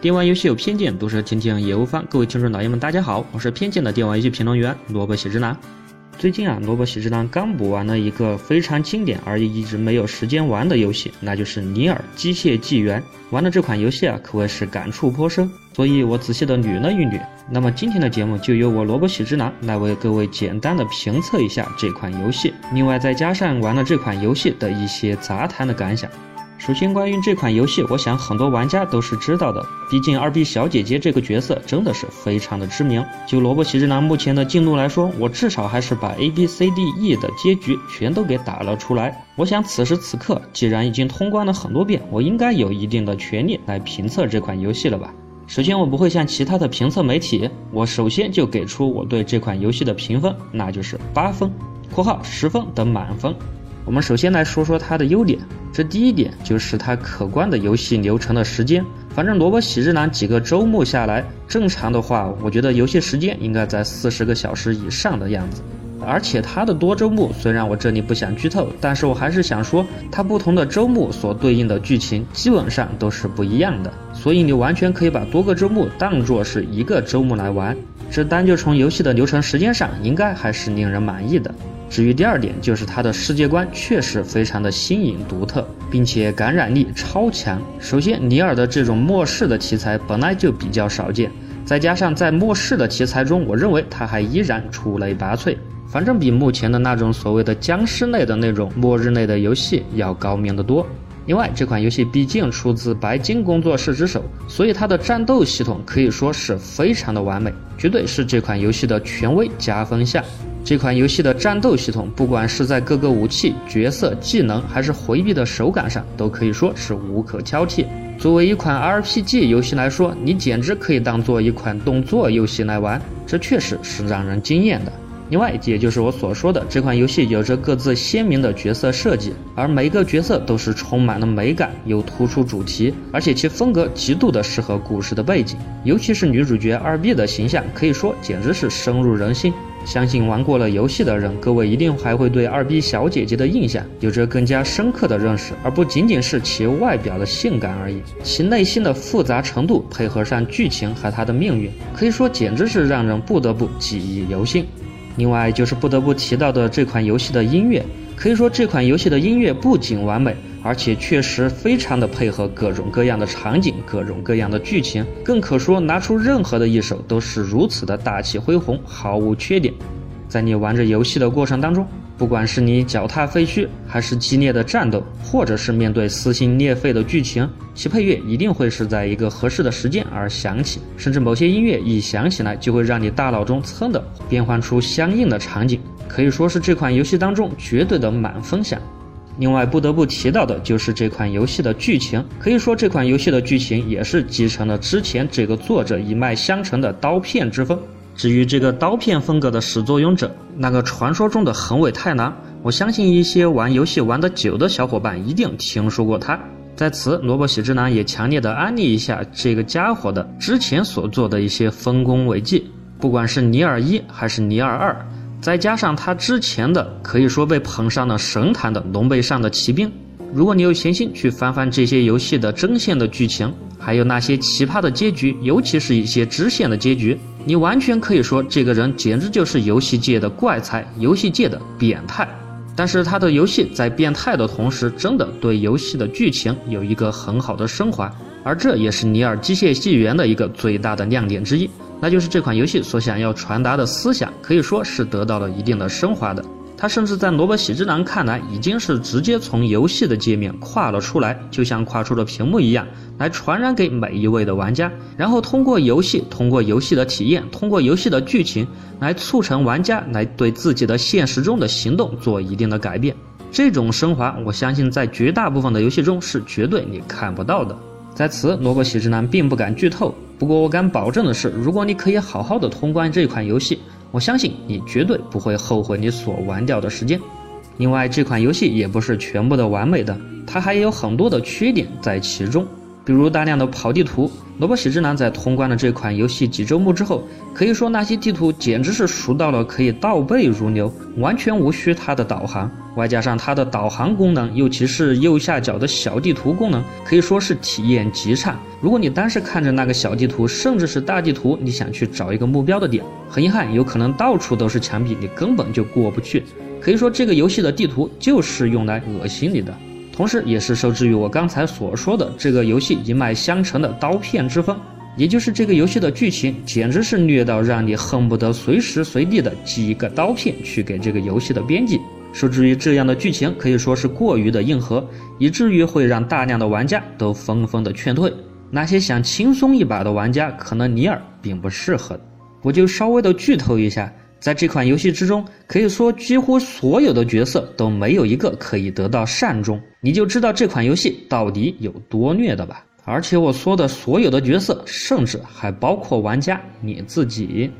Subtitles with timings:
[0.00, 2.02] 电玩游戏有偏见，都是听听也无妨。
[2.08, 5.54] 各位听众老爷们，大家好，我是偏见的电玩游戏评论员萝卜喜之男。
[6.18, 12.98] 最近啊，萝卜喜之男刚补完了一个非常经典而一直没有时间玩的游戏，那就是《尼尔：机械纪元》。
[13.28, 17.20] 玩了这款游戏啊，可谓是感触颇深，所以我仔细的捋了一捋。
[17.50, 26.10] 那么今天的节目就由我萝卜喜之男来为各位简单的评测一下这款游戏，另外再加上玩了这款游戏的一些杂谈的感想。
[26.60, 29.66] 首先，关于这款游戏，我想很多玩家都是知道的。
[29.90, 33.02] 毕竟二 B 小姐姐这个角色真的是非常的知名。
[33.26, 39.24] 就萝卜喜之郎目前的进度来说，我至少还是把 A B C D E 的结局全都给打了出来。
[39.36, 45.14] 我想此时此刻，既然已经通关了很多遍，我应该有一定的权利来评测这款游戏了吧？
[45.46, 51.50] 首先，我不会像其他的评测媒体，我首先就给出我对这款游戏的评分，那就是八分
[51.90, 53.34] （括号十分等满分）。
[53.84, 55.38] 我们首先来说说它的优点。
[55.72, 58.84] 这第一点就是它可观的游戏流程的时间。
[59.14, 65.62] 反正萝卜喜之郎几个周末下来，正常的话，我觉得游戏时间应该在四十个小时以上的样子。
[66.02, 73.92] 而且它的多周目，虽然我这里不想剧透，但是我还是想说，它不同的周目所对应的剧情基本上都是不一样的。
[74.14, 77.76] 所以你完全可以把多个周目当做是一个周目来玩。
[78.10, 81.54] 这单就从游戏的流程时间上，应该还是令人满意的。
[81.90, 87.60] 至于第二点，就是它的世界观确实非常的新颖独特，并且感染力超强。
[87.80, 91.28] 首先，尼尔的这种末世的题材本来就比较少见，
[91.64, 95.56] 再加上在末世的题材中，我认为它还依然出类拔萃，
[95.88, 100.86] 反正比目前的那种所谓的僵尸类的那种末日类的游戏要高明得多。
[101.26, 110.24] 另外，这款游戏毕竟出自白金工作室之手，所以它的战斗系统可以说是非常的完美，绝对是这款游戏的权威加分项。
[110.62, 117.84] 这款游戏的战斗系统，不管是在各个武器、角色、技能，还是回避的手感上，都可以说是无可挑剔。
[118.18, 124.92] 作为一款 RPG 游戏来说，你简直可以当做一款动作游戏来玩，这确实是让人惊艳的。
[125.30, 139.52] 另外，也就是我所说的，这款游戏有着各自鲜明的角色设计，而每个角色都是充满了美感，又突出主题，而且其风格极度的适合故事的背景，尤其是女主角二 B 的形象，可以说简直是深入人心。
[139.84, 148.00] 相信玩过了游戏的人，各位一定还会对二 B 小姐姐的印象有着更加深刻的认识，而不仅仅是其外表的性感而已。
[148.22, 154.64] 其内心的复杂程度，配合上剧情和她的命运，可以说简直是让人不得不记忆犹新。
[155.16, 169.72] 另外就是不得不提到的这款游戏的音乐，可以说这款游戏的音乐不仅完美，而且确实非常的配合各种各样的场景、各种各样的剧情，更可说拿出任何的一首都是如此的大气恢宏，毫无缺点。
[170.28, 171.86] 在你玩着游戏的过程当中。
[172.18, 188.78] 不管是你脚踏废墟，还是激烈的战斗，或者是面对撕心裂肺的剧情，其配乐一定会是在一个合适的时间而响起，甚至某些音乐一响起来，就会让你大脑中噌的变换出相应的场景，可以说是这款游戏当中绝对的满分项。
[189.40, 197.78] 另外不得不提到的就是这款游戏的剧情，可以说这款游戏的剧情也是继承了之前这个作者一脉相承的刀片之风。
[198.14, 206.38] 至于这个刀片风格的始作俑者，那个传说中的横尾太郎，我相信一些玩游戏玩得久的小伙伴一定听说过他。
[206.76, 214.94] 在此，萝卜喜之男也强烈的安利一下这个家伙的之前所做的一些丰功伟绩，不管是尼尔一还是尼尔二，
[215.40, 219.90] 再加上他之前的可以说被捧上了神坛的龙背上的骑兵。
[220.34, 232.28] 如果你有闲心去翻翻这些游戏的真线的剧情，还有那些奇葩的结局，尤其是一些支线的结局，你完全可以说这个人简直就是游戏界的怪才，游戏界的变态。
[232.76, 238.10] 但是他的游戏在变态的同时，真的对游戏的剧情有一个很好的升华，
[238.44, 241.68] 而这也是《尼尔：机械纪元》的一个最大的亮点之一，
[242.00, 246.42] 那就是这款游戏所想要传达的思想，可以说是得到了一定的升华的。
[246.76, 252.86] 他甚至在萝卜喜之郎看来，已经是直接从游戏的界面跨了出来，就像跨出了屏幕一样，
[253.18, 258.66] 来传染给每一位的玩家，然后通过游戏，通过游戏的体验，通过游戏的剧情，
[258.98, 263.14] 来促成玩家来对自己的现实中的行动做一定的改变。
[263.52, 267.76] 这种升华，我相信在绝大部分的游戏中是绝对你看不到的。
[268.14, 273.78] 在此，萝卜喜之男并不敢剧透，不过我敢保证的是，如果你可以好好的通关这款游戏。
[274.12, 277.20] 我相信你绝对不会后悔你所玩掉的时间。
[277.76, 282.66] 另外，这款游戏也不是全部的完美的，它还有很多的缺点在其中。
[283.04, 284.30] 比如大量的跑地图。
[284.58, 292.70] 萝卜喜之男在通关了这款游戏几周目之后，可以说那些地图简直是熟到了可以倒背如流，完全无需它的导航。
[292.96, 298.58] 外加上它的导航功能，尤其是右下角的小地图功能，可以说是体验极差。
[298.82, 306.44] 如果你单是看着那个小地图，甚至是大地图，你想去找一个目标的点，很遗憾，有可能到处都是墙壁，你根本就过不去。
[306.82, 309.72] 可以说这个游戏的地图就是用来恶心你的。
[310.20, 314.78] 同时，也是受制于我刚才所说的这个游戏一脉相承的刀片之风，
[315.16, 321.98] 也就是这个游戏的剧情简直是虐到让你恨不得随时随地的寄一个刀片去给这个游戏的编辑。
[322.34, 325.02] 受制于这样的剧情可以说是过于的硬核，
[325.38, 328.30] 以至于会让大量的玩家都纷纷的劝退。
[328.70, 332.20] 那些想轻松一把的玩家，可能尼尔并不适合。
[332.60, 334.12] 我就稍微的剧透一下。
[334.40, 342.84] 在这款游戏之中，可以说几乎所有的角色都没有一个可以得到善终，你就知道这款游戏到底有多虐的吧。
[343.04, 347.70] 而且我说的所有的角色，甚至还包括玩家你自己。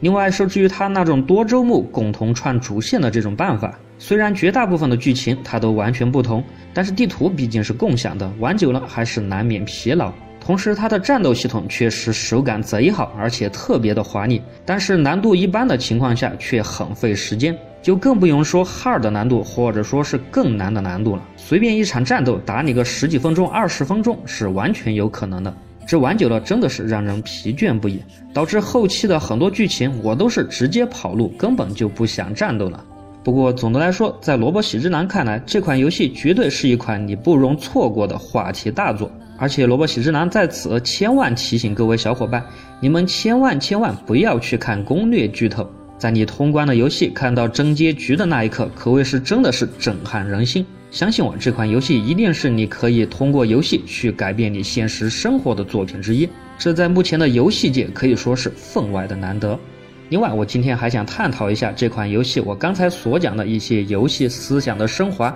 [0.00, 6.42] 另外，受制于它那种多周目共同串主线的这种办法，虽然绝大部分的剧情它都完全不同，
[6.74, 10.12] 但是地图毕竟是共享的，玩久了还是难免疲劳。
[10.50, 14.42] 同时，它的战斗系统确实手感贼好，而且特别的华丽。
[14.66, 21.22] 但是难度一般的情况下却很费时间，就更不用说 hard 难度，或者说是更难的难度了。
[21.36, 25.54] 随便一场战斗打你个十几分钟、二十分钟是完全有可能的。
[25.86, 28.02] 这玩久了真的是让人疲倦不已，
[28.34, 32.84] 导致后期的很多剧情我都是直接跑路，根本就不想战斗了。
[33.22, 39.08] 不过总的来说，在萝卜喜之男看来，这款游戏绝对是一款你不容错过的话题大作。
[39.40, 42.44] 而且，萝卜喜之郎在此千万提醒各位小伙伴，
[42.78, 45.66] 你们千万千万不要去看攻略剧透。
[45.96, 50.64] 在你通关的游戏看到真结局的那一刻，可谓是真的是震撼人心。
[50.90, 56.28] 相信我，这款游戏一定是你可以通过游戏去改变你现实生活的作品之一。
[56.58, 59.58] 这在目前的游戏界可以说是分外的难得。
[60.10, 65.34] 另外，我今天还想探讨一下这款游戏我刚才所讲的一些游戏思想的升华。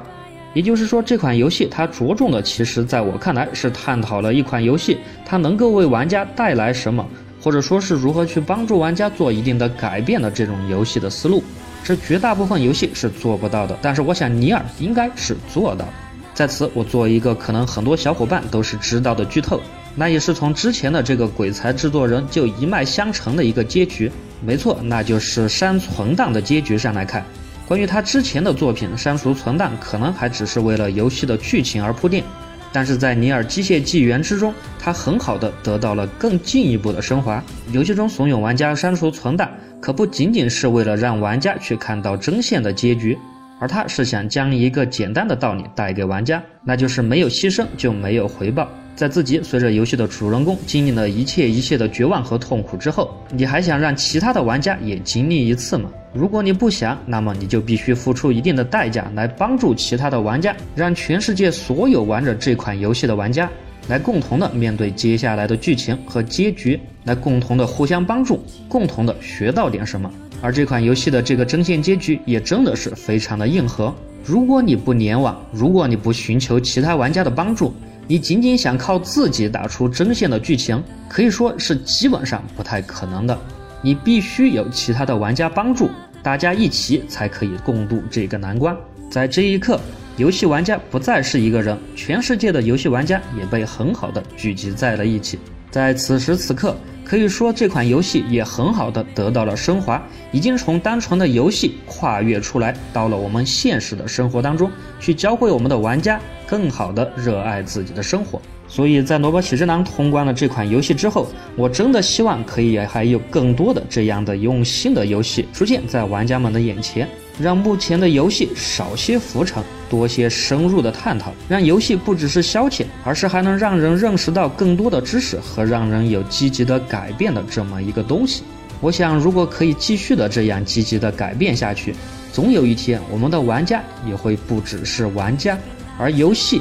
[0.54, 4.96] 也就是说，这款游戏它着重的，其实在我看来是探讨了一款游戏
[5.26, 7.06] 它能够为玩家带来什么，
[7.42, 11.42] 或者说是如何去帮助玩家做一定的改变的这种游戏的思路。
[11.82, 15.84] 这绝大部分游戏是做不到的，但是我想尼尔应该是做到。
[16.32, 19.60] 在此，我做一个可能很多小伙伴都是知道的剧透，
[19.94, 24.10] 那也是从之前的这个鬼才制作人就一脉相承的一个结局。
[24.40, 27.24] 没错，那就是删存档的结局上来看。
[27.66, 32.22] 关于他之前的作品删除存档，可能还只是为了游戏的剧情而铺垫，
[32.70, 37.42] 但是在《尼尔：机械纪元》之中，他很好的得到了更进一步的升华。
[37.72, 39.50] 游戏中怂恿玩家删除存档，
[39.80, 43.18] 可不仅仅是为了让玩家去看到真相的结局，
[43.58, 48.68] 而他是想将一个简单的道理带给玩家，那就是没有牺牲就没有回报。
[48.96, 55.90] 在自己随着游戏的主人公经历了一切一切的绝望和痛苦之后，你还想让其他的玩家也经历一次吗？
[56.12, 63.50] 如果你不想，那么你就必须付出一定的代价来帮助其他的玩家，让全世界所有玩着这款游戏的玩家
[63.88, 70.08] 来共同的面对接下来的剧情和结局，来共同的互相帮助，共同的学到点什么。
[70.40, 73.92] 而这款游戏的这个真线结局也真的是非常的硬核。
[74.24, 77.74] 如果你不联网，如果你不寻求其他玩家的帮助，
[78.06, 83.38] 你仅仅想靠自己打出针线的剧情，可以说是基本上不太可能的。
[83.80, 85.90] 你必须有其他的玩家帮助，
[86.22, 88.76] 大家一起才可以共度这个难关。
[89.10, 89.80] 在这一刻，
[90.16, 95.38] 游戏玩家不再是一个人，全世界的游戏玩家也被很好的聚集在了一起。
[95.74, 96.76] 在此时此刻。
[97.04, 100.00] 可以说这款游戏也很好的得到了升华，
[100.30, 108.40] 已经从单纯的游戏跨越出来，到了我们现实的生活当中，去教会我们的玩家更好的热爱自己的生活。
[108.68, 111.26] 所以在萝卜喜之郎通关了这款游戏之后，
[111.56, 117.08] 我真的希望可以还有更多的这样的用心的游戏出现在玩家们的眼前。
[117.38, 128.42] 让目前的游戏少些浮沉，多些深入的探讨，让游戏不只是消遣，而是还能让人认识到更多的知识和让人有积极的改变的这么一个东西。
[128.80, 131.94] 我想，如果可以继续的这样积极的改变下去，
[132.32, 135.56] 总有一天我们的玩家也会不只是玩家，
[135.98, 136.60] 而游戏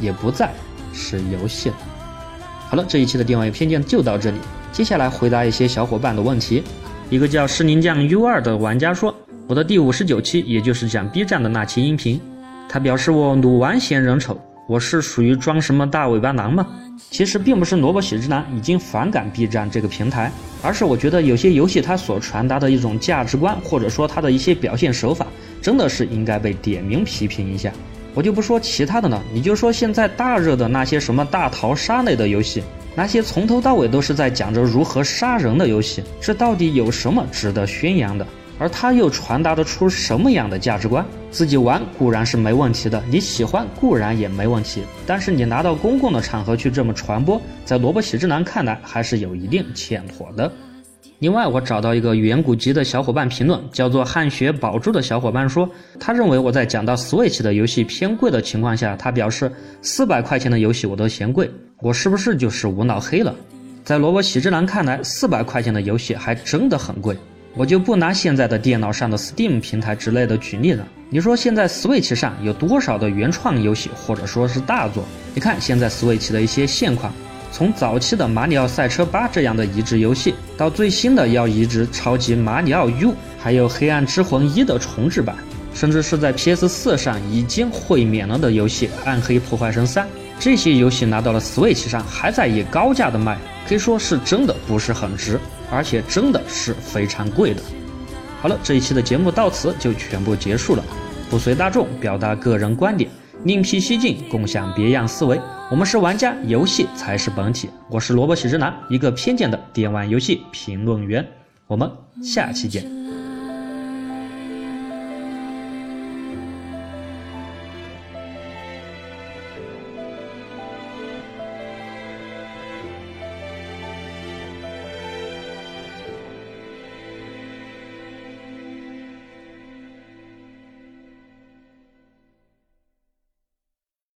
[0.00, 0.50] 也不再
[0.92, 1.76] 是游戏了。
[2.68, 4.38] 好了，这一期的电玩偏见就到这里，
[4.72, 6.62] 接下来回答一些小伙伴的问题。
[7.10, 9.14] 一个叫石林酱 U 二的玩家说。
[9.48, 12.20] 我的第五十九期，也就是讲 B 站的那期音频，
[12.72, 16.64] 他表示我鲁完嫌人丑，我是属于装什么大尾巴狼吗？
[17.10, 20.30] 其实并不是萝卜喜之男已经反感 B 站这个平台，
[20.62, 25.26] 而是我觉得有些游戏它所传达的一种价值观，或者说它的一些表现手法，
[25.60, 27.72] 真的是应该被点名批评一下。
[28.14, 32.62] 我就不说其他的了，你就说现在大热的那些什么大逃杀类的游戏，
[32.94, 38.24] 那些从头到尾都是在讲着如何杀人的游戏，这到底有什么值得宣扬的？
[38.60, 41.04] 而它又传达得出什么样的价值观？
[41.30, 50.52] 自己玩固然是没问题的，你喜欢固然也没问题，但是你拿到公共的场合去这么传播，在萝卜喜之男看来还是有一定欠妥的。
[51.20, 59.50] 另外，我找到一个远古级的小伙伴评论，叫做汗血宝珠的小伙伴说，他认为我在讲到 Switch 的游戏偏贵的情况下，他表示
[59.82, 61.50] 四百块钱的游戏我都嫌贵，
[61.80, 63.34] 我是不是就是无脑黑了？
[63.84, 67.16] 在萝卜喜之男看来，四百块钱的游戏还真的很贵。
[67.54, 70.86] 我就不拿现在的电脑上的 Steam 平台之类的举例了。
[71.08, 75.04] 你说现在 Switch 上有多少的原创游戏或者说是大作？
[75.34, 77.12] 你看现在 Switch 的一些现况。
[77.52, 83.08] 从早期的《马里奥赛车八》这样的移植游戏，到最新的要移植《超级马里奥 U》，
[83.40, 85.34] 还有《黑暗之魂一》的重制版，
[85.74, 90.06] 甚至是在 PS4 上已经会免了的游戏《暗黑破坏神三》，
[90.38, 93.36] 这些游戏拿到了 Switch 上还在以高价的卖，
[93.68, 95.36] 可以说是真的不是很值，
[95.70, 97.62] 而且真的是非常贵的。
[98.40, 100.82] 好了，这一期的节目到此就全部结束了，
[101.28, 103.10] 不随大众，表达个人观点。
[103.44, 105.40] 另辟蹊径，共享别样思维。
[105.70, 107.70] 我们是玩家，游戏才是本体。
[107.88, 111.26] 我是萝卜喜之男，一个偏见的电玩游戏评论员。
[111.66, 111.90] 我们
[112.22, 112.99] 下期见。